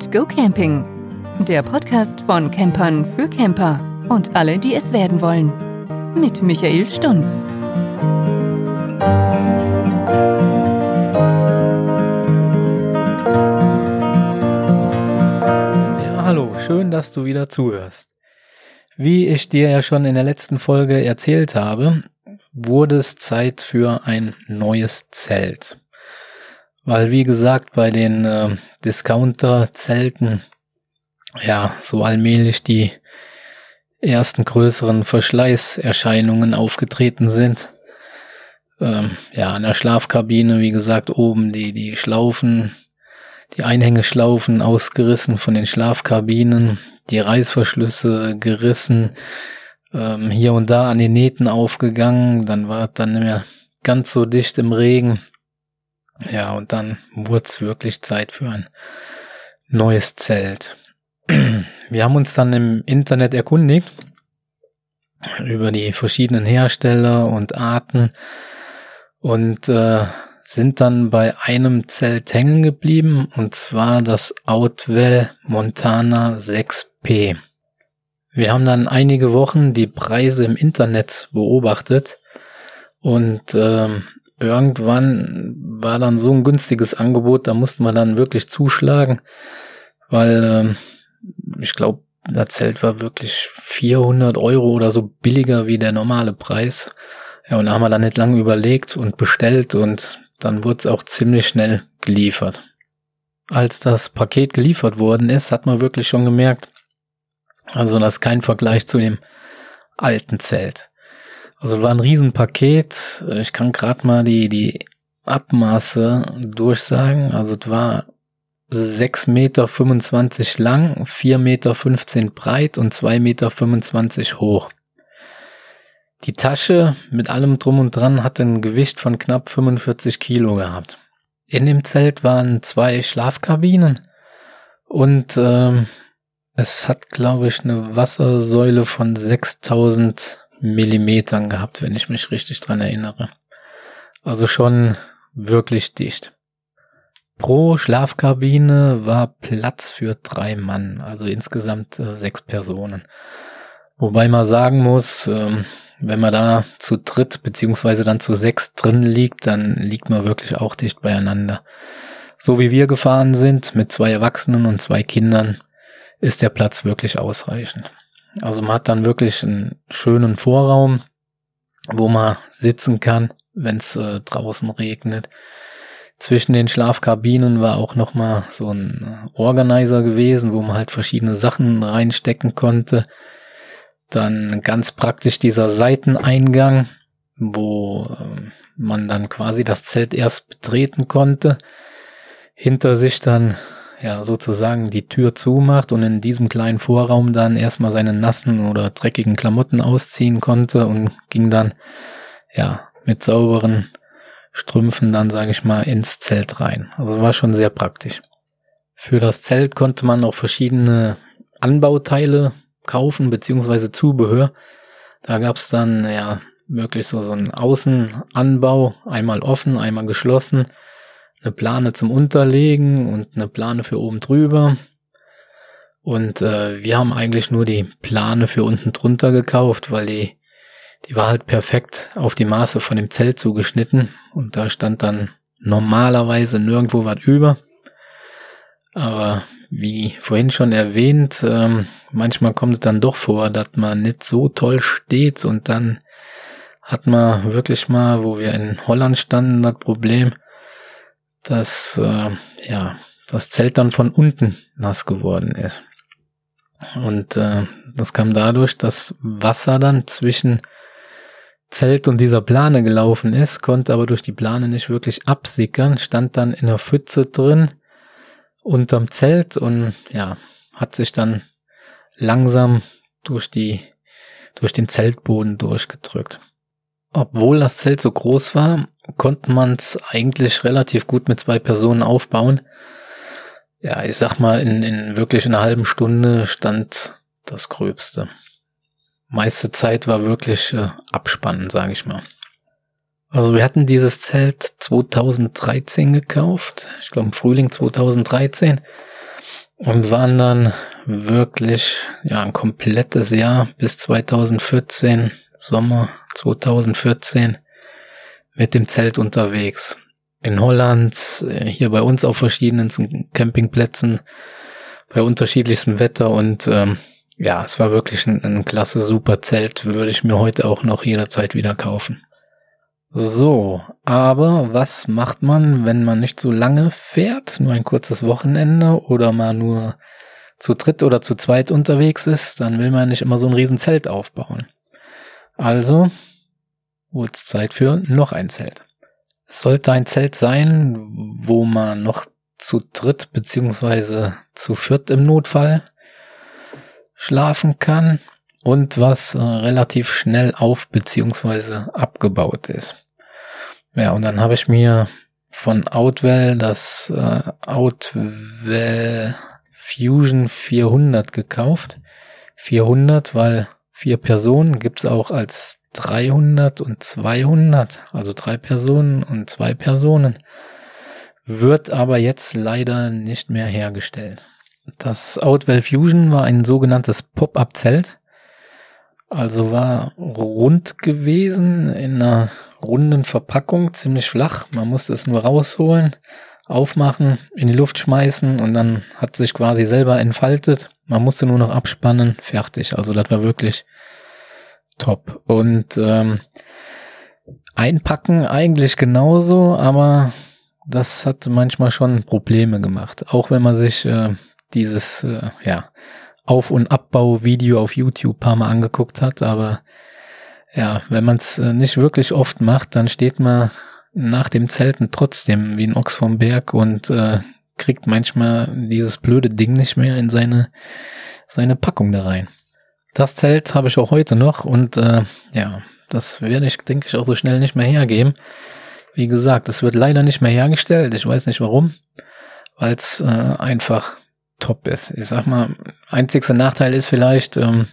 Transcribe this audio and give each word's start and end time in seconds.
and 0.00 0.12
Go 0.12 0.24
Camping. 0.24 0.84
Der 1.46 1.62
Podcast 1.62 2.22
von 2.22 2.50
Campern 2.50 3.04
für 3.16 3.28
Camper 3.28 3.80
und 4.08 4.34
alle, 4.34 4.58
die 4.58 4.74
es 4.74 4.92
werden 4.92 5.20
wollen. 5.20 5.52
Mit 6.14 6.42
Michael 6.42 6.86
Stunz. 6.86 7.42
Ja, 16.02 16.24
hallo, 16.24 16.58
schön, 16.58 16.90
dass 16.90 17.12
du 17.12 17.24
wieder 17.24 17.48
zuhörst. 17.48 18.08
Wie 18.96 19.28
ich 19.28 19.48
dir 19.48 19.70
ja 19.70 19.82
schon 19.82 20.04
in 20.04 20.14
der 20.14 20.24
letzten 20.24 20.58
Folge 20.58 21.04
erzählt 21.04 21.54
habe, 21.54 22.04
wurde 22.52 22.96
es 22.96 23.16
Zeit 23.16 23.60
für 23.60 24.00
ein 24.04 24.34
neues 24.46 25.04
Zelt. 25.10 25.79
Weil, 26.84 27.10
wie 27.10 27.24
gesagt, 27.24 27.72
bei 27.74 27.90
den 27.90 28.24
äh, 28.24 28.56
Discounter-Zelten 28.84 30.42
ja 31.42 31.74
so 31.82 32.02
allmählich 32.02 32.62
die 32.62 32.90
ersten 34.00 34.44
größeren 34.44 35.04
Verschleißerscheinungen 35.04 36.54
aufgetreten 36.54 37.28
sind. 37.28 37.74
Ähm, 38.80 39.16
ja, 39.32 39.52
an 39.52 39.62
der 39.62 39.74
Schlafkabine, 39.74 40.60
wie 40.60 40.70
gesagt, 40.70 41.10
oben 41.10 41.52
die, 41.52 41.72
die 41.72 41.96
Schlaufen, 41.96 42.74
die 43.56 43.62
Einhängeschlaufen 43.62 44.62
ausgerissen 44.62 45.36
von 45.36 45.54
den 45.54 45.66
Schlafkabinen, 45.66 46.78
die 47.10 47.18
Reißverschlüsse 47.18 48.36
gerissen, 48.38 49.10
ähm, 49.92 50.30
hier 50.30 50.54
und 50.54 50.70
da 50.70 50.90
an 50.90 50.98
den 50.98 51.12
Nähten 51.12 51.48
aufgegangen, 51.48 52.46
dann 52.46 52.68
war 52.68 52.84
es 52.84 52.90
dann 52.94 53.12
nicht 53.12 53.24
mehr 53.24 53.44
ganz 53.82 54.12
so 54.12 54.24
dicht 54.24 54.56
im 54.58 54.72
Regen. 54.72 55.20
Ja, 56.28 56.52
und 56.52 56.72
dann 56.72 56.98
wurde 57.14 57.44
es 57.46 57.60
wirklich 57.60 58.02
Zeit 58.02 58.32
für 58.32 58.48
ein 58.48 58.68
neues 59.68 60.16
Zelt. 60.16 60.76
Wir 61.90 62.04
haben 62.04 62.16
uns 62.16 62.34
dann 62.34 62.52
im 62.52 62.82
Internet 62.86 63.34
erkundigt 63.34 63.88
über 65.44 65.70
die 65.70 65.92
verschiedenen 65.92 66.46
Hersteller 66.46 67.26
und 67.26 67.56
Arten 67.56 68.12
und 69.20 69.68
äh, 69.68 70.06
sind 70.44 70.80
dann 70.80 71.10
bei 71.10 71.36
einem 71.38 71.88
Zelt 71.88 72.32
hängen 72.34 72.62
geblieben 72.62 73.28
und 73.36 73.54
zwar 73.54 74.02
das 74.02 74.34
Outwell 74.46 75.30
Montana 75.42 76.36
6P. 76.36 77.36
Wir 78.32 78.52
haben 78.52 78.64
dann 78.64 78.88
einige 78.88 79.32
Wochen 79.32 79.74
die 79.74 79.86
Preise 79.86 80.44
im 80.44 80.56
Internet 80.56 81.28
beobachtet 81.32 82.18
und 83.00 83.54
ähm, 83.54 84.04
irgendwann 84.40 85.56
war 85.60 85.98
dann 85.98 86.18
so 86.18 86.32
ein 86.32 86.44
günstiges 86.44 86.94
Angebot, 86.94 87.46
da 87.46 87.54
mussten 87.54 87.84
wir 87.84 87.92
dann 87.92 88.16
wirklich 88.16 88.48
zuschlagen, 88.48 89.20
weil 90.08 90.42
ähm, 90.44 90.76
ich 91.60 91.74
glaube, 91.74 92.02
das 92.24 92.48
Zelt 92.48 92.82
war 92.82 93.00
wirklich 93.00 93.48
400 93.54 94.36
Euro 94.36 94.70
oder 94.70 94.90
so 94.90 95.02
billiger 95.02 95.66
wie 95.66 95.78
der 95.78 95.92
normale 95.92 96.32
Preis. 96.32 96.90
Ja, 97.48 97.56
und 97.56 97.66
da 97.66 97.72
haben 97.72 97.82
wir 97.82 97.88
dann 97.88 98.02
nicht 98.02 98.16
lange 98.16 98.38
überlegt 98.38 98.96
und 98.96 99.16
bestellt 99.16 99.74
und 99.74 100.20
dann 100.38 100.64
wurde 100.64 100.78
es 100.80 100.86
auch 100.86 101.02
ziemlich 101.02 101.48
schnell 101.48 101.82
geliefert. 102.00 102.62
Als 103.50 103.80
das 103.80 104.08
Paket 104.08 104.52
geliefert 104.54 104.98
worden 104.98 105.28
ist, 105.28 105.50
hat 105.50 105.66
man 105.66 105.80
wirklich 105.80 106.08
schon 106.08 106.24
gemerkt, 106.24 106.68
also 107.72 107.98
das 107.98 108.14
ist 108.14 108.20
kein 108.20 108.42
Vergleich 108.42 108.86
zu 108.86 108.98
dem 108.98 109.18
alten 109.96 110.38
Zelt. 110.38 110.89
Also 111.60 111.82
war 111.82 111.90
ein 111.90 112.00
Riesenpaket. 112.00 113.22
Ich 113.36 113.52
kann 113.52 113.72
gerade 113.72 114.06
mal 114.06 114.24
die, 114.24 114.48
die 114.48 114.80
Abmaße 115.24 116.22
durchsagen. 116.38 117.32
Also 117.32 117.56
es 117.60 117.68
war 117.68 118.06
6,25 118.72 119.30
Meter 119.30 119.68
lang, 120.62 121.04
4,15 121.04 121.38
Meter 121.38 122.30
breit 122.30 122.78
und 122.78 122.94
2,25 122.94 123.18
Meter 123.20 124.40
hoch. 124.40 124.70
Die 126.24 126.32
Tasche 126.32 126.96
mit 127.10 127.28
allem 127.28 127.58
drum 127.58 127.78
und 127.78 127.94
dran 127.94 128.22
hatte 128.24 128.42
ein 128.42 128.62
Gewicht 128.62 128.98
von 128.98 129.18
knapp 129.18 129.50
45 129.50 130.18
Kilo 130.18 130.54
gehabt. 130.54 130.98
In 131.46 131.66
dem 131.66 131.84
Zelt 131.84 132.24
waren 132.24 132.62
zwei 132.62 133.02
Schlafkabinen 133.02 134.00
und 134.86 135.36
ähm, 135.36 135.86
es 136.54 136.88
hat, 136.88 137.10
glaube 137.10 137.48
ich, 137.48 137.64
eine 137.64 137.96
Wassersäule 137.96 138.84
von 138.84 139.16
6000 139.16 140.49
Millimetern 140.60 141.48
gehabt, 141.48 141.82
wenn 141.82 141.96
ich 141.96 142.08
mich 142.08 142.30
richtig 142.30 142.60
dran 142.60 142.80
erinnere. 142.80 143.30
Also 144.22 144.46
schon 144.46 144.96
wirklich 145.32 145.94
dicht. 145.94 146.32
Pro 147.38 147.78
Schlafkabine 147.78 149.06
war 149.06 149.34
Platz 149.40 149.92
für 149.92 150.14
drei 150.14 150.56
Mann, 150.56 151.00
also 151.00 151.26
insgesamt 151.26 151.98
äh, 151.98 152.14
sechs 152.14 152.42
Personen. 152.42 153.02
Wobei 153.96 154.28
man 154.28 154.44
sagen 154.44 154.82
muss, 154.82 155.26
ähm, 155.26 155.64
wenn 156.00 156.20
man 156.20 156.32
da 156.32 156.64
zu 156.78 156.98
dritt 156.98 157.42
beziehungsweise 157.42 158.04
dann 158.04 158.20
zu 158.20 158.34
sechs 158.34 158.74
drin 158.74 159.02
liegt, 159.02 159.46
dann 159.46 159.76
liegt 159.76 160.10
man 160.10 160.24
wirklich 160.24 160.56
auch 160.56 160.74
dicht 160.74 161.00
beieinander. 161.00 161.62
So 162.38 162.58
wie 162.58 162.70
wir 162.70 162.86
gefahren 162.86 163.34
sind, 163.34 163.74
mit 163.74 163.92
zwei 163.92 164.10
Erwachsenen 164.10 164.66
und 164.66 164.80
zwei 164.80 165.02
Kindern, 165.02 165.58
ist 166.20 166.42
der 166.42 166.50
Platz 166.50 166.84
wirklich 166.84 167.18
ausreichend. 167.18 167.90
Also 168.40 168.62
man 168.62 168.72
hat 168.72 168.88
dann 168.88 169.04
wirklich 169.04 169.42
einen 169.42 169.80
schönen 169.90 170.36
Vorraum, 170.36 171.00
wo 171.88 172.08
man 172.08 172.36
sitzen 172.50 173.00
kann, 173.00 173.32
wenn 173.54 173.78
es 173.78 173.96
äh, 173.96 174.20
draußen 174.20 174.70
regnet. 174.70 175.28
Zwischen 176.18 176.52
den 176.52 176.68
Schlafkabinen 176.68 177.60
war 177.60 177.76
auch 177.76 177.94
noch 177.94 178.14
mal 178.14 178.44
so 178.50 178.72
ein 178.72 179.30
Organizer 179.32 180.02
gewesen, 180.02 180.52
wo 180.52 180.60
man 180.60 180.76
halt 180.76 180.90
verschiedene 180.90 181.34
Sachen 181.34 181.82
reinstecken 181.82 182.54
konnte. 182.54 183.06
Dann 184.10 184.60
ganz 184.62 184.92
praktisch 184.92 185.38
dieser 185.38 185.70
Seiteneingang, 185.70 186.88
wo 187.36 188.04
äh, 188.18 188.50
man 188.76 189.08
dann 189.08 189.28
quasi 189.28 189.64
das 189.64 189.84
Zelt 189.84 190.14
erst 190.14 190.48
betreten 190.48 191.08
konnte. 191.08 191.58
Hinter 192.54 192.96
sich 192.96 193.20
dann 193.20 193.56
ja 194.02 194.24
sozusagen 194.24 194.90
die 194.90 195.08
Tür 195.08 195.34
zumacht 195.34 195.92
und 195.92 196.02
in 196.02 196.20
diesem 196.20 196.48
kleinen 196.48 196.78
Vorraum 196.78 197.32
dann 197.32 197.56
erstmal 197.56 197.92
seine 197.92 198.12
nassen 198.12 198.68
oder 198.68 198.90
dreckigen 198.90 199.36
Klamotten 199.36 199.80
ausziehen 199.80 200.40
konnte 200.40 200.86
und 200.86 201.10
ging 201.28 201.50
dann 201.50 201.74
ja 202.54 202.88
mit 203.04 203.22
sauberen 203.22 203.90
Strümpfen 204.52 205.12
dann 205.12 205.30
sage 205.30 205.50
ich 205.50 205.64
mal 205.64 205.82
ins 205.82 206.18
Zelt 206.18 206.60
rein. 206.60 206.90
Also 206.96 207.20
war 207.20 207.32
schon 207.32 207.54
sehr 207.54 207.70
praktisch. 207.70 208.20
Für 208.94 209.20
das 209.20 209.42
Zelt 209.42 209.76
konnte 209.76 210.04
man 210.04 210.24
auch 210.24 210.34
verschiedene 210.34 211.16
Anbauteile 211.60 212.52
kaufen 212.86 213.30
beziehungsweise 213.30 213.92
Zubehör. 213.92 214.52
Da 215.22 215.38
gab's 215.38 215.68
dann 215.68 216.04
ja 216.04 216.40
wirklich 216.66 217.06
so 217.06 217.20
so 217.20 217.32
einen 217.32 217.50
Außenanbau, 217.50 218.94
einmal 219.04 219.42
offen, 219.42 219.78
einmal 219.78 220.06
geschlossen 220.06 220.66
eine 221.42 221.52
Plane 221.52 221.92
zum 221.92 222.10
Unterlegen 222.10 223.12
und 223.12 223.28
eine 223.34 223.48
Plane 223.48 223.84
für 223.84 224.00
oben 224.00 224.20
drüber. 224.20 224.76
Und 226.02 226.42
äh, 226.42 226.82
wir 226.82 226.98
haben 226.98 227.12
eigentlich 227.12 227.50
nur 227.50 227.64
die 227.64 227.84
Plane 228.02 228.46
für 228.46 228.64
unten 228.64 228.92
drunter 228.92 229.32
gekauft, 229.32 229.90
weil 229.90 230.06
die, 230.06 230.38
die 231.08 231.16
war 231.16 231.28
halt 231.28 231.46
perfekt 231.46 232.10
auf 232.14 232.34
die 232.34 232.44
Maße 232.44 232.80
von 232.80 232.96
dem 232.96 233.10
Zelt 233.10 233.38
zugeschnitten. 233.38 234.08
Und 234.32 234.56
da 234.56 234.70
stand 234.70 235.02
dann 235.02 235.30
normalerweise 235.58 236.58
nirgendwo 236.58 237.04
was 237.04 237.22
über. 237.22 237.58
Aber 238.94 239.42
wie 239.70 240.14
vorhin 240.20 240.50
schon 240.50 240.72
erwähnt, 240.72 241.44
ähm, 241.46 241.86
manchmal 242.10 242.54
kommt 242.54 242.74
es 242.74 242.80
dann 242.80 243.00
doch 243.00 243.14
vor, 243.14 243.50
dass 243.50 243.76
man 243.76 244.02
nicht 244.02 244.24
so 244.24 244.48
toll 244.48 244.80
steht 244.80 245.44
und 245.44 245.68
dann 245.68 246.00
hat 246.82 247.06
man 247.06 247.52
wirklich 247.52 247.88
mal, 247.88 248.24
wo 248.24 248.40
wir 248.40 248.52
in 248.52 248.84
Holland 248.88 249.16
standen, 249.16 249.62
das 249.62 249.78
Problem, 249.78 250.34
dass 251.42 251.98
äh, 251.98 252.30
ja 252.66 252.96
das 253.28 253.48
Zelt 253.50 253.78
dann 253.78 253.92
von 253.92 254.10
unten 254.10 254.56
nass 254.76 255.06
geworden 255.06 255.52
ist. 255.52 255.82
Und 256.96 257.36
äh, 257.36 257.66
das 257.94 258.12
kam 258.12 258.32
dadurch, 258.32 258.76
dass 258.78 259.14
Wasser 259.20 259.78
dann 259.78 260.06
zwischen 260.06 260.60
Zelt 261.70 262.08
und 262.08 262.18
dieser 262.18 262.40
Plane 262.40 262.82
gelaufen 262.82 263.32
ist, 263.32 263.62
konnte 263.62 263.92
aber 263.92 264.06
durch 264.06 264.22
die 264.22 264.32
Plane 264.32 264.68
nicht 264.68 264.90
wirklich 264.90 265.28
absickern, 265.28 265.98
stand 265.98 266.36
dann 266.36 266.52
in 266.52 266.66
der 266.66 266.78
Pfütze 266.78 267.26
drin 267.26 267.70
unterm 268.62 269.10
Zelt 269.10 269.56
und 269.56 269.94
ja, 270.10 270.36
hat 270.74 270.96
sich 270.96 271.12
dann 271.12 271.42
langsam 272.16 272.82
durch 273.22 273.50
die 273.50 273.80
durch 274.56 274.72
den 274.72 274.88
Zeltboden 274.88 275.58
durchgedrückt. 275.58 276.40
Obwohl 277.12 277.60
das 277.60 277.78
Zelt 277.78 278.00
so 278.00 278.10
groß 278.10 278.54
war, 278.54 278.88
konnte 279.16 279.50
man 279.52 279.74
es 279.74 279.98
eigentlich 280.08 280.64
relativ 280.64 281.06
gut 281.06 281.28
mit 281.28 281.40
zwei 281.40 281.58
Personen 281.58 282.02
aufbauen. 282.02 282.60
Ja, 283.80 284.04
ich 284.04 284.16
sag 284.16 284.38
mal, 284.38 284.60
in, 284.60 284.82
in 284.82 285.16
wirklich 285.16 285.46
einer 285.46 285.62
halben 285.62 285.84
Stunde 285.84 286.46
stand 286.46 287.14
das 287.46 287.68
Gröbste. 287.68 288.28
Meiste 289.28 289.70
Zeit 289.72 290.06
war 290.06 290.24
wirklich 290.24 290.72
äh, 290.72 290.88
abspannend, 291.12 291.72
sage 291.72 291.92
ich 291.92 292.04
mal. 292.04 292.22
Also 293.28 293.54
wir 293.54 293.62
hatten 293.62 293.86
dieses 293.86 294.20
Zelt 294.20 294.74
2013 294.80 296.12
gekauft, 296.12 296.88
ich 297.00 297.10
glaube 297.10 297.26
im 297.26 297.32
Frühling 297.32 297.70
2013. 297.70 298.80
und 299.76 300.10
waren 300.10 300.36
dann 300.36 300.72
wirklich 301.06 302.08
ja 302.24 302.42
ein 302.42 302.52
komplettes 302.52 303.30
Jahr 303.30 303.68
bis 303.78 303.98
2014 303.98 305.30
Sommer 305.56 306.08
2014 306.34 307.58
mit 308.60 308.74
dem 308.74 308.88
Zelt 308.88 309.16
unterwegs. 309.16 309.96
In 310.42 310.60
Holland, 310.60 311.42
äh, 311.48 311.64
hier 311.64 311.88
bei 311.88 312.02
uns 312.02 312.26
auf 312.26 312.36
verschiedenen 312.36 312.90
Campingplätzen, 313.32 314.20
bei 315.08 315.22
unterschiedlichstem 315.22 315.98
Wetter 315.98 316.28
und 316.30 316.68
ähm, 316.68 316.98
ja, 317.38 317.64
es 317.64 317.80
war 317.80 317.90
wirklich 317.90 318.26
ein, 318.26 318.44
ein 318.44 318.66
klasse, 318.66 319.00
super 319.00 319.40
Zelt, 319.40 319.86
würde 319.86 320.10
ich 320.10 320.24
mir 320.24 320.38
heute 320.38 320.66
auch 320.66 320.82
noch 320.82 321.04
jederzeit 321.04 321.54
wieder 321.54 321.74
kaufen. 321.74 322.22
So, 323.08 323.80
aber 324.04 324.74
was 324.74 325.08
macht 325.08 325.42
man, 325.42 325.86
wenn 325.86 326.04
man 326.04 326.20
nicht 326.20 326.38
so 326.38 326.52
lange 326.52 326.90
fährt, 326.90 327.60
nur 327.60 327.72
ein 327.72 327.82
kurzes 327.82 328.22
Wochenende 328.22 329.02
oder 329.06 329.32
mal 329.32 329.54
nur 329.54 329.96
zu 330.58 330.74
dritt 330.74 331.02
oder 331.02 331.22
zu 331.22 331.34
zweit 331.34 331.70
unterwegs 331.70 332.26
ist, 332.26 332.60
dann 332.60 332.78
will 332.78 332.90
man 332.90 333.08
nicht 333.08 333.22
immer 333.22 333.38
so 333.38 333.46
ein 333.46 333.54
riesen 333.54 333.78
Zelt 333.78 334.06
aufbauen. 334.06 334.66
Also 335.56 336.10
wurde 337.10 337.32
es 337.34 337.46
Zeit 337.46 337.74
für 337.74 337.96
noch 337.96 338.32
ein 338.32 338.48
Zelt. 338.48 338.84
Es 339.46 339.62
sollte 339.62 339.92
ein 339.92 340.06
Zelt 340.06 340.34
sein, 340.34 340.96
wo 341.40 341.64
man 341.64 342.02
noch 342.02 342.26
zu 342.58 342.82
dritt 342.92 343.32
beziehungsweise 343.32 344.36
zu 344.54 344.74
viert 344.74 345.10
im 345.10 345.24
Notfall 345.24 345.82
schlafen 347.14 347.78
kann 347.78 348.20
und 348.62 348.98
was 348.98 349.34
äh, 349.34 349.40
relativ 349.40 350.12
schnell 350.12 350.54
auf 350.54 350.88
beziehungsweise 350.88 351.94
abgebaut 351.94 352.68
ist. 352.68 352.94
Ja, 353.94 354.12
und 354.12 354.22
dann 354.22 354.40
habe 354.40 354.54
ich 354.54 354.68
mir 354.68 355.08
von 355.50 355.88
Outwell 355.88 356.56
das 356.56 357.10
äh, 357.14 357.42
Outwell 357.66 359.34
Fusion 359.72 360.48
400 360.48 361.32
gekauft. 361.32 361.98
400, 362.56 363.34
weil 363.34 363.68
vier 363.90 364.16
Personen 364.16 364.78
gibt's 364.78 365.04
auch 365.04 365.30
als 365.30 365.79
300 365.94 366.80
und 366.80 367.02
200, 367.02 368.02
also 368.12 368.32
drei 368.32 368.56
Personen 368.56 369.22
und 369.22 369.50
zwei 369.50 369.74
Personen, 369.74 370.38
wird 371.44 371.90
aber 371.90 372.18
jetzt 372.18 372.54
leider 372.54 373.10
nicht 373.10 373.50
mehr 373.50 373.66
hergestellt. 373.66 374.42
Das 374.98 375.38
Outwell 375.38 375.82
Fusion 375.82 376.30
war 376.30 376.44
ein 376.44 376.64
sogenanntes 376.64 377.22
Pop-up-Zelt, 377.22 378.18
also 379.28 379.70
war 379.70 380.12
rund 380.16 380.98
gewesen 380.98 381.92
in 381.94 382.16
einer 382.16 382.48
runden 382.82 383.24
Verpackung, 383.24 383.94
ziemlich 383.94 384.28
flach. 384.28 384.66
Man 384.72 384.88
musste 384.88 385.12
es 385.12 385.26
nur 385.26 385.42
rausholen, 385.42 386.16
aufmachen, 386.66 387.38
in 387.54 387.68
die 387.68 387.74
Luft 387.74 387.98
schmeißen 387.98 388.60
und 388.60 388.74
dann 388.74 389.02
hat 389.16 389.36
sich 389.36 389.54
quasi 389.54 389.86
selber 389.86 390.18
entfaltet. 390.18 390.90
Man 391.06 391.22
musste 391.22 391.46
nur 391.46 391.58
noch 391.58 391.70
abspannen, 391.70 392.36
fertig. 392.40 392.96
Also 392.96 393.12
das 393.12 393.30
war 393.30 393.42
wirklich 393.42 393.84
top. 395.00 395.42
Und 395.46 395.98
ähm, 395.98 396.40
einpacken 397.74 398.46
eigentlich 398.46 398.96
genauso, 398.96 399.74
aber 399.76 400.32
das 400.86 401.26
hat 401.26 401.46
manchmal 401.48 401.90
schon 401.90 402.22
Probleme 402.22 402.80
gemacht. 402.80 403.24
Auch 403.28 403.50
wenn 403.50 403.62
man 403.62 403.76
sich 403.76 404.04
äh, 404.04 404.34
dieses 404.74 405.24
äh, 405.24 405.50
ja 405.64 405.90
Auf- 406.44 406.70
und 406.70 406.90
Abbau-Video 406.90 407.80
auf 407.80 407.96
YouTube 407.96 408.40
paar 408.40 408.56
Mal 408.56 408.68
angeguckt 408.68 409.22
hat, 409.22 409.42
aber 409.42 409.80
ja, 410.74 411.02
wenn 411.08 411.24
man 411.24 411.36
es 411.36 411.58
äh, 411.58 411.72
nicht 411.72 411.96
wirklich 411.96 412.32
oft 412.32 412.60
macht, 412.60 412.94
dann 412.94 413.08
steht 413.08 413.40
man 413.40 413.70
nach 414.12 414.48
dem 414.48 414.68
Zelten 414.68 415.10
trotzdem 415.10 415.76
wie 415.76 415.86
ein 415.86 415.96
Ochs 415.96 416.16
vom 416.16 416.38
Berg 416.38 416.74
und 416.74 417.10
äh, 417.10 417.40
kriegt 417.76 418.06
manchmal 418.06 418.68
dieses 418.88 419.18
blöde 419.18 419.48
Ding 419.48 419.72
nicht 419.72 419.96
mehr 419.96 420.16
in 420.16 420.30
seine 420.30 420.70
seine 421.48 421.76
Packung 421.76 422.12
da 422.12 422.22
rein. 422.22 422.48
Das 423.14 423.34
Zelt 423.34 423.74
habe 423.74 423.88
ich 423.88 423.98
auch 423.98 424.10
heute 424.10 424.36
noch 424.36 424.64
und 424.64 424.96
äh, 424.96 425.22
ja, 425.52 425.82
das 426.08 426.42
werde 426.42 426.66
ich, 426.66 426.76
denke 426.78 427.06
ich, 427.08 427.16
auch 427.16 427.26
so 427.26 427.34
schnell 427.34 427.58
nicht 427.58 427.76
mehr 427.76 427.86
hergeben. 427.86 428.34
Wie 429.14 429.26
gesagt, 429.26 429.68
es 429.68 429.82
wird 429.82 429.94
leider 429.94 430.22
nicht 430.22 430.40
mehr 430.40 430.50
hergestellt. 430.50 431.14
Ich 431.14 431.26
weiß 431.26 431.46
nicht 431.46 431.60
warum, 431.60 431.94
weil 432.76 432.94
es 432.94 433.20
äh, 433.20 433.24
einfach 433.24 434.12
top 434.60 434.86
ist. 434.86 435.10
Ich 435.12 435.26
sag 435.26 435.46
mal, 435.46 435.70
einzigster 436.08 436.54
Nachteil 436.54 436.94
ist 436.94 437.06
vielleicht, 437.06 437.56
ähm, 437.56 437.86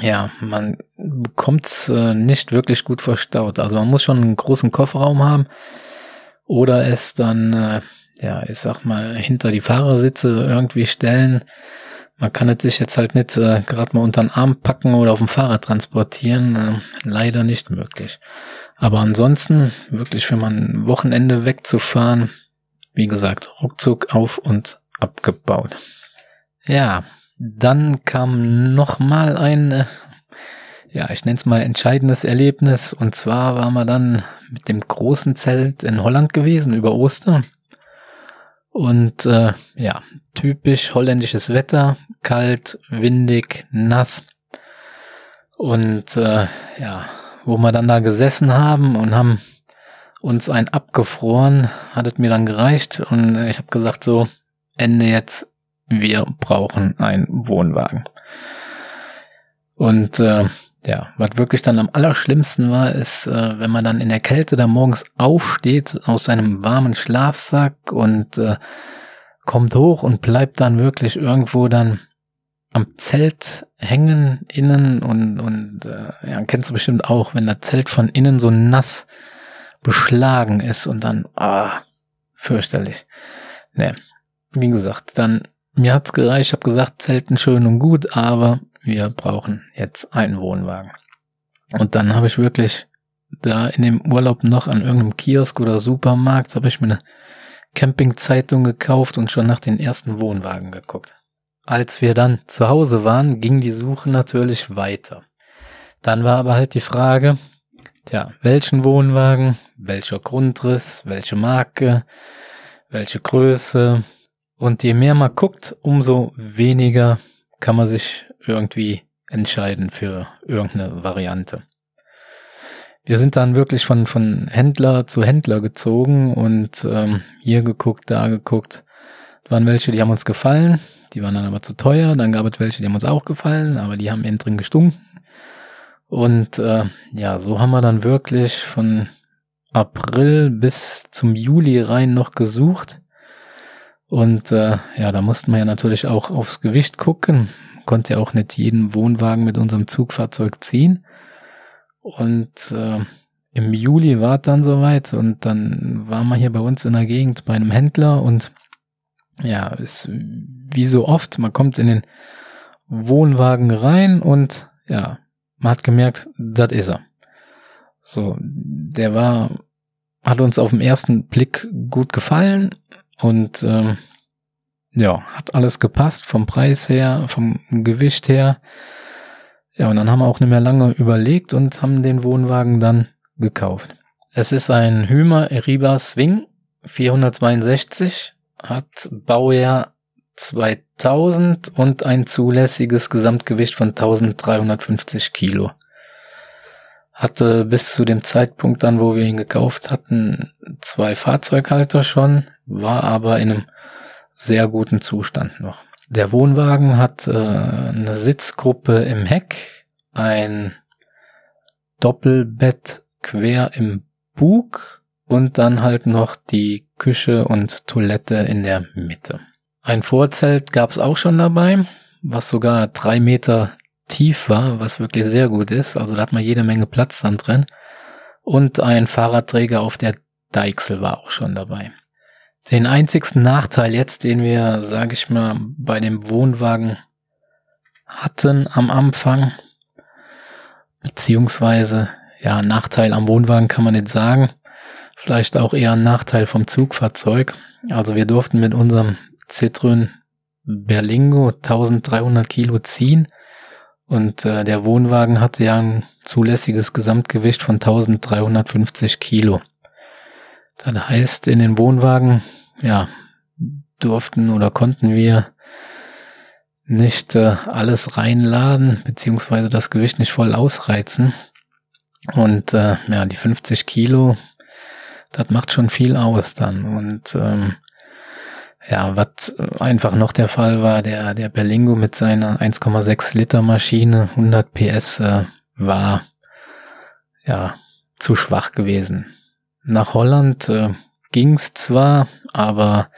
ja, 0.00 0.30
man 0.40 0.78
bekommt's 0.96 1.88
äh, 1.88 2.14
nicht 2.14 2.52
wirklich 2.52 2.84
gut 2.84 3.02
verstaut. 3.02 3.58
Also 3.58 3.76
man 3.76 3.88
muss 3.88 4.02
schon 4.02 4.18
einen 4.18 4.36
großen 4.36 4.70
Kofferraum 4.70 5.22
haben 5.22 5.46
oder 6.46 6.86
es 6.86 7.14
dann, 7.14 7.52
äh, 7.52 7.80
ja, 8.20 8.44
ich 8.44 8.58
sag 8.58 8.84
mal, 8.84 9.16
hinter 9.16 9.50
die 9.50 9.60
Fahrersitze 9.60 10.28
irgendwie 10.28 10.86
stellen 10.86 11.44
man 12.22 12.32
kann 12.32 12.48
es 12.48 12.62
sich 12.62 12.78
jetzt 12.78 12.98
halt 12.98 13.16
nicht 13.16 13.36
äh, 13.36 13.62
gerade 13.66 13.96
mal 13.96 14.02
unter 14.04 14.20
den 14.20 14.30
Arm 14.30 14.54
packen 14.54 14.94
oder 14.94 15.10
auf 15.10 15.18
dem 15.18 15.26
Fahrrad 15.26 15.64
transportieren. 15.64 16.54
Äh, 16.54 16.78
leider 17.02 17.42
nicht 17.42 17.68
möglich. 17.68 18.20
Aber 18.76 19.00
ansonsten 19.00 19.72
wirklich 19.90 20.24
für 20.24 20.36
mein 20.36 20.86
Wochenende 20.86 21.44
wegzufahren, 21.44 22.30
wie 22.94 23.08
gesagt, 23.08 23.50
ruckzuck 23.60 24.14
auf 24.14 24.38
und 24.38 24.80
abgebaut. 25.00 25.74
Ja, 26.64 27.02
dann 27.40 28.04
kam 28.04 28.72
noch 28.72 29.00
mal 29.00 29.36
ein, 29.36 29.72
äh, 29.72 29.84
ja, 30.92 31.10
ich 31.10 31.24
nenne 31.24 31.38
es 31.38 31.44
mal 31.44 31.60
entscheidendes 31.60 32.22
Erlebnis. 32.22 32.92
Und 32.92 33.16
zwar 33.16 33.56
waren 33.56 33.74
wir 33.74 33.84
dann 33.84 34.22
mit 34.48 34.68
dem 34.68 34.78
großen 34.78 35.34
Zelt 35.34 35.82
in 35.82 36.04
Holland 36.04 36.32
gewesen 36.32 36.72
über 36.72 36.94
Ostern. 36.94 37.46
Und 38.72 39.26
äh, 39.26 39.52
ja, 39.76 40.00
typisch 40.34 40.94
holländisches 40.94 41.50
Wetter, 41.50 41.96
kalt, 42.22 42.78
windig, 42.88 43.66
nass. 43.70 44.26
Und 45.58 46.16
äh, 46.16 46.46
ja, 46.78 47.06
wo 47.44 47.58
wir 47.58 47.72
dann 47.72 47.86
da 47.86 47.98
gesessen 47.98 48.52
haben 48.52 48.96
und 48.96 49.14
haben 49.14 49.40
uns 50.22 50.48
ein 50.48 50.68
abgefroren, 50.68 51.68
hat 51.90 52.06
es 52.06 52.16
mir 52.16 52.30
dann 52.30 52.46
gereicht 52.46 53.00
und 53.00 53.36
ich 53.46 53.58
habe 53.58 53.68
gesagt 53.68 54.04
so, 54.04 54.28
Ende 54.76 55.06
jetzt, 55.06 55.48
wir 55.86 56.24
brauchen 56.40 56.98
einen 56.98 57.26
Wohnwagen. 57.28 58.04
Und 59.74 60.18
äh, 60.20 60.44
ja, 60.84 61.12
was 61.16 61.30
wirklich 61.36 61.62
dann 61.62 61.78
am 61.78 61.90
allerschlimmsten 61.92 62.70
war, 62.70 62.92
ist, 62.92 63.26
äh, 63.26 63.58
wenn 63.58 63.70
man 63.70 63.84
dann 63.84 64.00
in 64.00 64.08
der 64.08 64.20
Kälte 64.20 64.56
da 64.56 64.66
morgens 64.66 65.04
aufsteht 65.16 66.00
aus 66.06 66.24
seinem 66.24 66.64
warmen 66.64 66.94
Schlafsack 66.94 67.92
und 67.92 68.38
äh, 68.38 68.56
kommt 69.44 69.74
hoch 69.74 70.02
und 70.02 70.20
bleibt 70.20 70.60
dann 70.60 70.78
wirklich 70.78 71.16
irgendwo 71.16 71.68
dann 71.68 72.00
am 72.72 72.86
Zelt 72.98 73.66
hängen 73.76 74.46
innen 74.50 75.02
und 75.02 75.40
und 75.40 75.84
äh, 75.84 76.30
ja, 76.30 76.42
kennst 76.44 76.70
du 76.70 76.74
bestimmt 76.74 77.04
auch, 77.04 77.34
wenn 77.34 77.46
das 77.46 77.60
Zelt 77.60 77.88
von 77.88 78.08
innen 78.08 78.38
so 78.38 78.50
nass 78.50 79.06
beschlagen 79.82 80.60
ist 80.60 80.86
und 80.86 81.04
dann 81.04 81.26
ah 81.36 81.82
fürchterlich. 82.34 83.06
Ne, 83.74 83.94
wie 84.52 84.68
gesagt, 84.68 85.18
dann 85.18 85.42
mir 85.74 85.94
hat's 85.94 86.12
gereicht, 86.12 86.48
ich 86.48 86.52
habe 86.52 86.64
gesagt, 86.64 87.02
Zelten 87.02 87.36
schön 87.36 87.66
und 87.66 87.78
gut, 87.78 88.16
aber 88.16 88.60
wir 88.82 89.10
brauchen 89.10 89.62
jetzt 89.74 90.12
einen 90.14 90.40
Wohnwagen. 90.40 90.92
Und 91.78 91.94
dann 91.94 92.14
habe 92.14 92.26
ich 92.26 92.38
wirklich 92.38 92.86
da 93.40 93.68
in 93.68 93.82
dem 93.82 94.12
Urlaub 94.12 94.44
noch 94.44 94.66
an 94.66 94.82
irgendeinem 94.82 95.16
Kiosk 95.16 95.58
oder 95.60 95.80
Supermarkt, 95.80 96.54
habe 96.54 96.68
ich 96.68 96.80
mir 96.80 96.86
eine 96.86 96.98
Campingzeitung 97.74 98.64
gekauft 98.64 99.16
und 99.16 99.30
schon 99.30 99.46
nach 99.46 99.60
den 99.60 99.80
ersten 99.80 100.20
Wohnwagen 100.20 100.70
geguckt. 100.70 101.14
Als 101.64 102.02
wir 102.02 102.12
dann 102.12 102.40
zu 102.46 102.68
Hause 102.68 103.04
waren, 103.04 103.40
ging 103.40 103.60
die 103.60 103.70
Suche 103.70 104.10
natürlich 104.10 104.76
weiter. 104.76 105.22
Dann 106.02 106.24
war 106.24 106.38
aber 106.38 106.54
halt 106.54 106.74
die 106.74 106.80
Frage, 106.80 107.38
tja, 108.04 108.32
welchen 108.42 108.84
Wohnwagen, 108.84 109.56
welcher 109.76 110.18
Grundriss, 110.18 111.02
welche 111.06 111.36
Marke, 111.36 112.04
welche 112.90 113.20
Größe. 113.20 114.02
Und 114.58 114.82
je 114.82 114.94
mehr 114.94 115.14
man 115.14 115.34
guckt, 115.34 115.76
umso 115.80 116.32
weniger 116.36 117.18
kann 117.60 117.76
man 117.76 117.86
sich 117.86 118.26
irgendwie 118.46 119.02
entscheiden 119.30 119.90
für 119.90 120.28
irgendeine 120.46 121.02
Variante. 121.02 121.62
Wir 123.04 123.18
sind 123.18 123.34
dann 123.34 123.56
wirklich 123.56 123.84
von, 123.84 124.06
von 124.06 124.46
Händler 124.48 125.06
zu 125.06 125.24
Händler 125.24 125.60
gezogen 125.60 126.34
und 126.34 126.86
ähm, 126.88 127.22
hier 127.40 127.62
geguckt, 127.62 128.04
da 128.10 128.28
geguckt. 128.28 128.84
Da 129.44 129.52
waren 129.52 129.66
welche, 129.66 129.90
die 129.90 130.00
haben 130.00 130.10
uns 130.10 130.24
gefallen, 130.24 130.78
die 131.12 131.22
waren 131.22 131.34
dann 131.34 131.46
aber 131.46 131.62
zu 131.62 131.76
teuer. 131.76 132.14
Dann 132.14 132.30
gab 132.30 132.46
es 132.46 132.60
welche, 132.60 132.80
die 132.80 132.86
haben 132.86 132.94
uns 132.94 133.04
auch 133.04 133.24
gefallen, 133.24 133.76
aber 133.76 133.96
die 133.96 134.10
haben 134.10 134.22
innen 134.22 134.38
drin 134.38 134.56
gestunken. 134.56 135.00
Und 136.06 136.58
äh, 136.58 136.84
ja, 137.12 137.38
so 137.38 137.58
haben 137.58 137.70
wir 137.70 137.80
dann 137.80 138.04
wirklich 138.04 138.58
von 138.58 139.08
April 139.72 140.50
bis 140.50 141.04
zum 141.10 141.34
Juli 141.34 141.80
rein 141.80 142.14
noch 142.14 142.32
gesucht. 142.32 143.00
Und 144.06 144.52
äh, 144.52 144.76
ja, 144.96 145.10
da 145.10 145.22
mussten 145.22 145.50
wir 145.50 145.58
ja 145.58 145.64
natürlich 145.64 146.06
auch 146.06 146.30
aufs 146.30 146.60
Gewicht 146.60 146.98
gucken 146.98 147.48
konnte 147.86 148.18
auch 148.18 148.34
nicht 148.34 148.56
jeden 148.56 148.94
Wohnwagen 148.94 149.44
mit 149.44 149.58
unserem 149.58 149.86
Zugfahrzeug 149.86 150.62
ziehen. 150.62 151.04
Und 152.00 152.72
äh, 152.72 153.00
im 153.54 153.74
Juli 153.74 154.20
war 154.20 154.36
es 154.36 154.42
dann 154.42 154.62
soweit 154.62 155.12
und 155.12 155.44
dann 155.44 156.08
waren 156.08 156.28
wir 156.28 156.36
hier 156.36 156.50
bei 156.50 156.60
uns 156.60 156.84
in 156.84 156.94
der 156.94 157.06
Gegend 157.06 157.44
bei 157.44 157.54
einem 157.54 157.70
Händler 157.70 158.22
und 158.22 158.52
ja, 159.42 159.68
ist 159.68 160.08
wie 160.10 160.86
so 160.86 161.06
oft, 161.06 161.38
man 161.38 161.52
kommt 161.52 161.78
in 161.78 161.86
den 161.86 162.02
Wohnwagen 162.86 163.70
rein 163.70 164.20
und 164.22 164.70
ja, 164.88 165.18
man 165.58 165.72
hat 165.72 165.84
gemerkt, 165.84 166.28
das 166.38 166.72
ist 166.72 166.88
er. 166.88 167.00
So, 168.02 168.36
der 168.40 169.14
war, 169.14 169.50
hat 170.22 170.40
uns 170.40 170.58
auf 170.58 170.70
den 170.70 170.80
ersten 170.80 171.26
Blick 171.26 171.68
gut 171.88 172.12
gefallen 172.12 172.74
und 173.20 173.62
ähm, 173.62 173.96
ja, 174.94 175.22
hat 175.34 175.54
alles 175.54 175.80
gepasst 175.80 176.26
vom 176.26 176.46
Preis 176.46 176.88
her, 176.88 177.24
vom 177.28 177.60
Gewicht 177.70 178.28
her. 178.28 178.60
Ja, 179.74 179.88
und 179.88 179.96
dann 179.96 180.10
haben 180.10 180.18
wir 180.18 180.26
auch 180.26 180.40
nicht 180.40 180.50
mehr 180.50 180.60
lange 180.60 180.90
überlegt 180.92 181.54
und 181.54 181.80
haben 181.80 182.02
den 182.02 182.22
Wohnwagen 182.22 182.78
dann 182.78 183.08
gekauft. 183.38 183.94
Es 184.32 184.52
ist 184.52 184.70
ein 184.70 185.08
Hymer 185.08 185.50
Eriba 185.50 185.98
Swing 185.98 186.46
462, 186.84 188.34
hat 188.62 189.08
Baujahr 189.10 189.94
2000 190.36 191.76
und 191.76 192.04
ein 192.04 192.26
zulässiges 192.26 193.10
Gesamtgewicht 193.10 193.74
von 193.74 193.90
1350 193.90 195.32
Kilo. 195.32 195.70
Hatte 197.12 197.64
bis 197.64 197.92
zu 197.92 198.04
dem 198.04 198.24
Zeitpunkt 198.24 198.82
dann, 198.82 199.00
wo 199.00 199.14
wir 199.14 199.24
ihn 199.24 199.36
gekauft 199.36 199.90
hatten, 199.90 200.52
zwei 200.80 201.14
Fahrzeughalter 201.14 202.02
schon, 202.02 202.48
war 202.66 203.04
aber 203.04 203.38
in 203.38 203.50
einem 203.50 203.66
sehr 204.44 204.68
guten 204.68 205.00
Zustand 205.00 205.60
noch. 205.60 205.82
Der 206.08 206.32
Wohnwagen 206.32 206.98
hat 206.98 207.26
äh, 207.26 207.32
eine 207.32 208.14
Sitzgruppe 208.14 209.02
im 209.02 209.24
Heck, 209.24 209.86
ein 210.12 210.74
Doppelbett 212.00 213.02
quer 213.22 213.70
im 213.74 214.02
Bug 214.34 215.02
und 215.26 215.58
dann 215.58 215.82
halt 215.82 216.06
noch 216.06 216.36
die 216.36 216.88
Küche 216.98 217.46
und 217.46 217.86
Toilette 217.86 218.36
in 218.36 218.62
der 218.62 218.84
Mitte. 218.94 219.40
Ein 219.80 220.02
Vorzelt 220.02 220.72
gab 220.72 220.90
es 220.90 220.98
auch 220.98 221.16
schon 221.16 221.38
dabei, 221.38 221.84
was 222.22 222.48
sogar 222.48 222.88
drei 222.88 223.20
Meter 223.20 223.72
tief 224.08 224.48
war, 224.48 224.80
was 224.80 225.00
wirklich 225.00 225.24
sehr 225.24 225.48
gut 225.48 225.70
ist. 225.70 225.96
Also 225.96 226.14
da 226.14 226.22
hat 226.22 226.32
man 226.32 226.42
jede 226.42 226.64
Menge 226.64 226.86
Platz 226.86 227.22
dann 227.22 227.36
drin. 227.36 227.66
Und 228.42 228.80
ein 228.80 229.06
Fahrradträger 229.06 229.80
auf 229.80 229.96
der 229.96 230.14
Deichsel 230.50 231.00
war 231.00 231.20
auch 231.20 231.30
schon 231.30 231.54
dabei. 231.54 231.92
Den 232.70 232.86
einzigsten 232.86 233.42
Nachteil 233.42 233.94
jetzt, 233.94 234.24
den 234.24 234.42
wir, 234.42 234.82
sage 234.82 235.14
ich 235.14 235.28
mal, 235.28 235.56
bei 235.76 236.00
dem 236.00 236.28
Wohnwagen 236.28 236.96
hatten 238.06 238.68
am 238.72 238.90
Anfang, 238.90 239.52
beziehungsweise, 241.02 242.08
ja, 242.40 242.62
Nachteil 242.62 243.12
am 243.12 243.26
Wohnwagen 243.26 243.68
kann 243.68 243.84
man 243.84 243.94
nicht 243.94 244.08
sagen, 244.08 244.50
vielleicht 245.16 245.56
auch 245.56 245.74
eher 245.74 245.92
ein 245.92 246.02
Nachteil 246.02 246.46
vom 246.46 246.66
Zugfahrzeug. 246.66 247.54
Also 247.90 248.14
wir 248.14 248.26
durften 248.26 248.60
mit 248.60 248.74
unserem 248.74 249.16
Citroën 249.50 250.08
Berlingo 250.64 251.48
1300 251.48 252.48
Kilo 252.48 252.78
ziehen 252.78 253.26
und 254.06 254.44
äh, 254.44 254.62
der 254.64 254.84
Wohnwagen 254.84 255.40
hatte 255.40 255.64
ja 255.64 255.78
ein 255.78 256.04
zulässiges 256.22 256.92
Gesamtgewicht 256.92 257.62
von 257.62 257.76
1350 257.76 259.20
Kilo. 259.20 259.60
Das 260.84 261.08
heißt, 261.08 261.46
in 261.48 261.60
den 261.60 261.78
Wohnwagen, 261.78 262.42
ja, 262.80 263.08
durften 264.00 264.50
oder 264.50 264.70
konnten 264.70 265.14
wir 265.14 265.52
nicht 266.84 267.36
äh, 267.36 267.56
alles 267.66 268.16
reinladen, 268.16 269.02
beziehungsweise 269.04 269.70
das 269.70 269.90
Gewicht 269.90 270.18
nicht 270.18 270.32
voll 270.32 270.54
ausreizen. 270.54 271.32
Und 272.34 272.74
äh, 272.74 272.96
ja, 273.08 273.24
die 273.24 273.36
50 273.36 273.86
Kilo, 273.86 274.36
das 275.30 275.50
macht 275.50 275.72
schon 275.72 275.90
viel 275.90 276.16
aus 276.16 276.54
dann. 276.54 276.84
Und 276.84 277.34
ähm, 277.34 277.76
ja, 278.88 279.16
was 279.16 279.56
einfach 279.80 280.14
noch 280.14 280.32
der 280.32 280.48
Fall 280.48 280.82
war, 280.82 281.02
der, 281.02 281.34
der 281.34 281.48
Berlingo 281.48 281.94
mit 281.94 282.16
seiner 282.16 282.60
1,6 282.60 283.36
Liter 283.38 283.62
Maschine, 283.62 284.28
100 284.30 284.74
PS, 284.74 285.20
äh, 285.20 285.44
war 285.76 286.22
ja 287.44 287.74
zu 288.18 288.34
schwach 288.34 288.72
gewesen. 288.72 289.31
Nach 289.84 290.14
Holland 290.14 290.68
äh, 290.68 290.90
ging's 291.32 291.74
zwar, 291.74 292.28
aber 292.52 293.08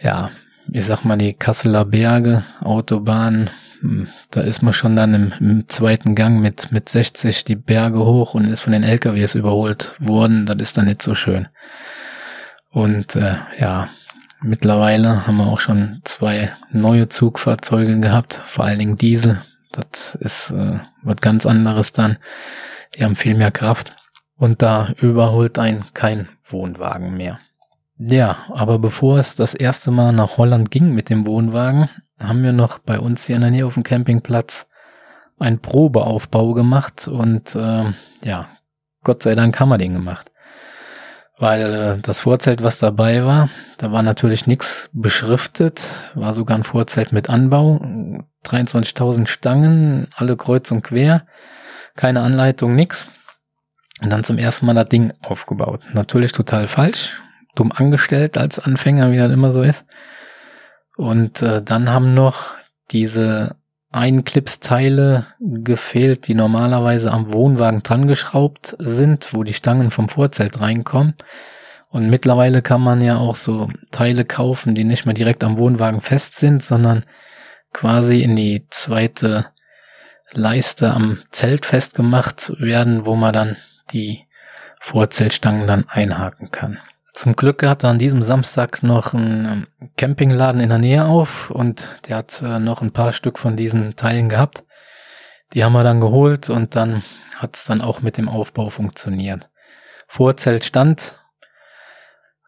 ja, 0.00 0.30
ich 0.70 0.84
sag 0.84 1.04
mal, 1.04 1.16
die 1.16 1.32
Kasseler 1.32 1.86
Berge, 1.86 2.44
Autobahn, 2.60 3.48
hm, 3.80 4.08
da 4.30 4.42
ist 4.42 4.62
man 4.62 4.74
schon 4.74 4.96
dann 4.96 5.14
im, 5.14 5.32
im, 5.40 5.68
zweiten 5.68 6.14
Gang 6.14 6.40
mit, 6.40 6.70
mit 6.70 6.88
60 6.88 7.44
die 7.44 7.56
Berge 7.56 8.00
hoch 8.00 8.34
und 8.34 8.44
ist 8.44 8.60
von 8.60 8.72
den 8.72 8.82
LKWs 8.82 9.34
überholt 9.34 9.94
worden. 9.98 10.44
Das 10.44 10.56
ist 10.60 10.76
dann 10.76 10.86
nicht 10.86 11.00
so 11.00 11.14
schön. 11.14 11.48
Und 12.70 13.16
äh, 13.16 13.36
ja, 13.58 13.88
mittlerweile 14.42 15.26
haben 15.26 15.36
wir 15.38 15.46
auch 15.46 15.60
schon 15.60 16.00
zwei 16.04 16.52
neue 16.70 17.08
Zugfahrzeuge 17.08 18.00
gehabt, 18.00 18.42
vor 18.44 18.64
allen 18.64 18.78
Dingen 18.78 18.96
Diesel. 18.96 19.40
Das 19.72 20.14
ist 20.16 20.50
äh, 20.50 20.78
was 21.02 21.16
ganz 21.16 21.46
anderes 21.46 21.92
dann. 21.92 22.18
Die 22.94 23.04
haben 23.04 23.16
viel 23.16 23.34
mehr 23.34 23.50
Kraft 23.50 23.94
und 24.36 24.62
da 24.62 24.88
überholt 25.00 25.58
ein 25.58 25.84
kein 25.94 26.28
Wohnwagen 26.48 27.16
mehr. 27.16 27.38
Ja, 27.96 28.38
aber 28.52 28.78
bevor 28.78 29.18
es 29.18 29.36
das 29.36 29.54
erste 29.54 29.90
Mal 29.90 30.12
nach 30.12 30.36
Holland 30.36 30.70
ging 30.70 30.92
mit 30.92 31.10
dem 31.10 31.26
Wohnwagen, 31.26 31.88
haben 32.20 32.42
wir 32.42 32.52
noch 32.52 32.78
bei 32.78 32.98
uns 32.98 33.26
hier 33.26 33.36
in 33.36 33.42
der 33.42 33.50
Nähe 33.50 33.66
auf 33.66 33.74
dem 33.74 33.82
Campingplatz 33.82 34.66
einen 35.38 35.60
Probeaufbau 35.60 36.54
gemacht 36.54 37.08
und 37.08 37.54
äh, 37.54 37.92
ja, 38.24 38.46
Gott 39.02 39.22
sei 39.22 39.34
Dank 39.34 39.58
haben 39.60 39.68
wir 39.68 39.78
den 39.78 39.92
gemacht. 39.92 40.30
Weil 41.38 41.74
äh, 41.74 41.98
das 42.00 42.20
Vorzelt, 42.20 42.62
was 42.62 42.78
dabei 42.78 43.24
war, 43.24 43.48
da 43.78 43.90
war 43.90 44.02
natürlich 44.02 44.46
nichts 44.46 44.88
beschriftet, 44.92 45.84
war 46.14 46.32
sogar 46.32 46.56
ein 46.56 46.64
Vorzelt 46.64 47.12
mit 47.12 47.28
Anbau, 47.28 47.80
23.000 48.44 49.26
Stangen, 49.26 50.08
alle 50.14 50.36
kreuz 50.36 50.70
und 50.70 50.82
quer, 50.82 51.26
keine 51.96 52.20
Anleitung, 52.20 52.74
nix. 52.74 53.08
Und 54.04 54.10
dann 54.10 54.22
zum 54.22 54.36
ersten 54.36 54.66
Mal 54.66 54.74
das 54.74 54.90
Ding 54.90 55.14
aufgebaut. 55.22 55.80
Natürlich 55.94 56.32
total 56.32 56.68
falsch, 56.68 57.22
dumm 57.54 57.72
angestellt 57.72 58.36
als 58.36 58.58
Anfänger, 58.58 59.10
wie 59.10 59.16
das 59.16 59.32
immer 59.32 59.50
so 59.50 59.62
ist. 59.62 59.86
Und 60.98 61.40
äh, 61.40 61.62
dann 61.62 61.88
haben 61.90 62.12
noch 62.12 62.48
diese 62.90 63.56
Einclipsteile 63.92 65.24
gefehlt, 65.40 66.28
die 66.28 66.34
normalerweise 66.34 67.12
am 67.12 67.32
Wohnwagen 67.32 67.82
dran 67.82 68.06
geschraubt 68.06 68.76
sind, 68.78 69.32
wo 69.32 69.42
die 69.42 69.54
Stangen 69.54 69.90
vom 69.90 70.10
Vorzelt 70.10 70.60
reinkommen. 70.60 71.14
Und 71.88 72.10
mittlerweile 72.10 72.60
kann 72.60 72.82
man 72.82 73.00
ja 73.00 73.16
auch 73.16 73.36
so 73.36 73.70
Teile 73.90 74.26
kaufen, 74.26 74.74
die 74.74 74.84
nicht 74.84 75.06
mehr 75.06 75.14
direkt 75.14 75.44
am 75.44 75.56
Wohnwagen 75.56 76.02
fest 76.02 76.36
sind, 76.36 76.62
sondern 76.62 77.06
quasi 77.72 78.20
in 78.20 78.36
die 78.36 78.66
zweite 78.68 79.46
Leiste 80.32 80.92
am 80.92 81.22
Zelt 81.30 81.64
festgemacht 81.64 82.52
werden, 82.58 83.06
wo 83.06 83.16
man 83.16 83.32
dann 83.32 83.56
die 83.92 84.26
Vorzeltstangen 84.80 85.66
dann 85.66 85.88
einhaken 85.88 86.50
kann. 86.50 86.78
Zum 87.14 87.36
Glück 87.36 87.62
hat 87.62 87.84
er 87.84 87.90
an 87.90 87.98
diesem 87.98 88.22
Samstag 88.22 88.82
noch 88.82 89.14
einen 89.14 89.68
ähm, 89.80 89.90
Campingladen 89.96 90.60
in 90.60 90.68
der 90.68 90.78
Nähe 90.78 91.04
auf 91.04 91.50
und 91.50 91.88
der 92.08 92.16
hat 92.16 92.42
äh, 92.42 92.58
noch 92.58 92.82
ein 92.82 92.92
paar 92.92 93.12
Stück 93.12 93.38
von 93.38 93.56
diesen 93.56 93.94
Teilen 93.94 94.28
gehabt. 94.28 94.64
Die 95.52 95.62
haben 95.62 95.74
wir 95.74 95.84
dann 95.84 96.00
geholt 96.00 96.50
und 96.50 96.74
dann 96.74 97.04
hat 97.36 97.54
es 97.54 97.64
dann 97.64 97.82
auch 97.82 98.02
mit 98.02 98.18
dem 98.18 98.28
Aufbau 98.28 98.68
funktioniert. 98.68 99.48
Vorzelt 100.08 100.64
stand, 100.64 101.24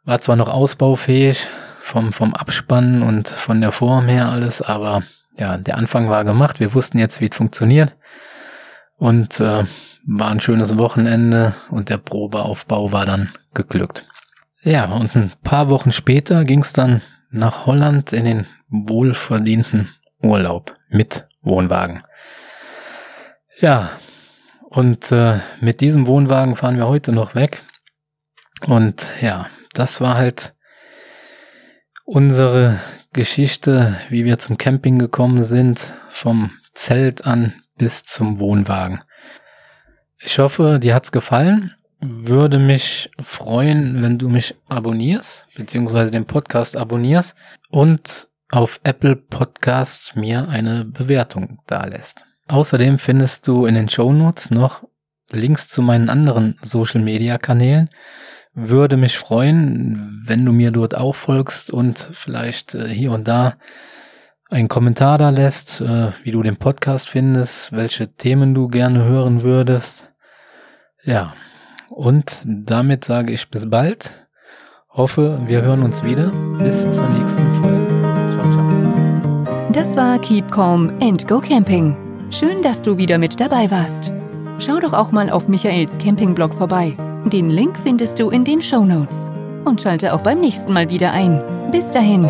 war 0.04 0.20
zwar 0.20 0.34
noch 0.34 0.48
ausbaufähig 0.48 1.48
vom, 1.78 2.12
vom 2.12 2.34
Abspannen 2.34 3.02
und 3.02 3.28
von 3.28 3.60
der 3.60 3.70
Form 3.70 4.08
her 4.08 4.28
alles, 4.28 4.62
aber 4.62 5.04
ja, 5.38 5.58
der 5.58 5.76
Anfang 5.76 6.10
war 6.10 6.24
gemacht. 6.24 6.58
Wir 6.58 6.74
wussten 6.74 6.98
jetzt, 6.98 7.20
wie 7.20 7.28
es 7.28 7.36
funktioniert. 7.36 7.94
Und 8.96 9.40
äh, 9.40 9.64
war 10.06 10.30
ein 10.30 10.40
schönes 10.40 10.78
Wochenende 10.78 11.54
und 11.70 11.88
der 11.88 11.98
Probeaufbau 11.98 12.92
war 12.92 13.04
dann 13.04 13.30
geglückt. 13.54 14.06
Ja, 14.62 14.86
und 14.86 15.14
ein 15.14 15.32
paar 15.42 15.68
Wochen 15.68 15.92
später 15.92 16.44
ging 16.44 16.60
es 16.60 16.72
dann 16.72 17.02
nach 17.30 17.66
Holland 17.66 18.12
in 18.12 18.24
den 18.24 18.46
wohlverdienten 18.68 19.88
Urlaub 20.22 20.76
mit 20.88 21.28
Wohnwagen. 21.42 22.02
Ja, 23.60 23.90
und 24.62 25.12
äh, 25.12 25.38
mit 25.60 25.80
diesem 25.80 26.06
Wohnwagen 26.06 26.56
fahren 26.56 26.76
wir 26.76 26.88
heute 26.88 27.12
noch 27.12 27.34
weg. 27.34 27.62
Und 28.66 29.14
ja, 29.20 29.46
das 29.72 30.00
war 30.00 30.16
halt 30.16 30.54
unsere 32.04 32.78
Geschichte, 33.12 33.96
wie 34.08 34.24
wir 34.24 34.38
zum 34.38 34.58
Camping 34.58 34.98
gekommen 34.98 35.44
sind, 35.44 35.94
vom 36.08 36.52
Zelt 36.74 37.26
an 37.26 37.62
bis 37.76 38.04
zum 38.04 38.38
Wohnwagen. 38.38 39.00
Ich 40.18 40.38
hoffe, 40.38 40.78
dir 40.80 40.95
hat's 40.95 41.12
gefallen. 41.12 41.75
Würde 42.00 42.59
mich 42.59 43.11
freuen, 43.23 44.02
wenn 44.02 44.18
du 44.18 44.28
mich 44.28 44.54
abonnierst, 44.68 45.49
beziehungsweise 45.54 46.11
den 46.11 46.26
Podcast 46.26 46.76
abonnierst 46.76 47.35
und 47.71 48.28
auf 48.50 48.80
Apple 48.85 49.16
Podcasts 49.16 50.14
mir 50.14 50.49
eine 50.49 50.85
Bewertung 50.85 51.61
dalässt. 51.66 52.25
Außerdem 52.49 52.99
findest 52.99 53.49
du 53.49 53.66
in 53.66 53.75
den 53.75 53.88
Show 53.88 54.12
Notes 54.12 54.50
noch 54.50 54.85
Links 55.30 55.68
zu 55.68 55.83
meinen 55.83 56.09
anderen 56.09 56.56
Social 56.62 57.00
Media 57.00 57.38
Kanälen, 57.38 57.88
Würde 58.54 58.97
mich 58.97 59.18
freuen, 59.18 60.23
wenn 60.25 60.45
du 60.45 60.52
mir 60.52 60.71
dort 60.71 60.97
auch 60.97 61.14
folgst 61.14 61.71
und 61.71 61.99
vielleicht 61.99 62.75
äh, 62.75 62.88
hier 62.88 63.12
und 63.12 63.28
da 63.28 63.56
einen 64.50 64.68
Kommentar 64.68 65.18
da 65.18 65.30
lässt, 65.30 65.80
äh, 65.80 66.08
wie 66.22 66.30
du 66.30 66.42
den 66.42 66.56
Podcast 66.56 67.08
findest, 67.08 67.72
welche 67.72 68.08
Themen 68.08 68.54
du 68.54 68.68
gerne 68.68 69.04
hören 69.04 69.42
würdest. 69.42 70.10
Ja, 71.04 71.34
und 71.88 72.42
damit 72.46 73.04
sage 73.04 73.32
ich 73.32 73.48
bis 73.50 73.68
bald. 73.68 74.14
Hoffe, 74.90 75.40
wir 75.46 75.62
hören 75.62 75.82
uns 75.82 76.02
wieder. 76.04 76.30
Bis 76.58 76.82
zur 76.82 77.08
nächsten 77.08 77.52
Folge. 77.62 77.86
Ciao, 78.32 78.50
ciao. 78.52 79.72
Das 79.72 79.96
war 79.96 80.18
Keep 80.18 80.50
Calm 80.50 80.90
and 81.00 81.28
Go 81.28 81.40
Camping. 81.40 81.96
Schön, 82.30 82.62
dass 82.62 82.82
du 82.82 82.96
wieder 82.96 83.18
mit 83.18 83.38
dabei 83.38 83.70
warst. 83.70 84.10
Schau 84.58 84.80
doch 84.80 84.94
auch 84.94 85.12
mal 85.12 85.28
auf 85.28 85.48
Michaels 85.48 85.98
Campingblog 85.98 86.54
vorbei. 86.54 86.96
Den 87.26 87.50
Link 87.50 87.76
findest 87.82 88.18
du 88.18 88.30
in 88.30 88.44
den 88.44 88.62
Show 88.62 88.84
Notes. 88.84 89.26
Und 89.64 89.82
schalte 89.82 90.14
auch 90.14 90.22
beim 90.22 90.40
nächsten 90.40 90.72
Mal 90.72 90.88
wieder 90.88 91.12
ein. 91.12 91.42
Bis 91.70 91.90
dahin. 91.90 92.24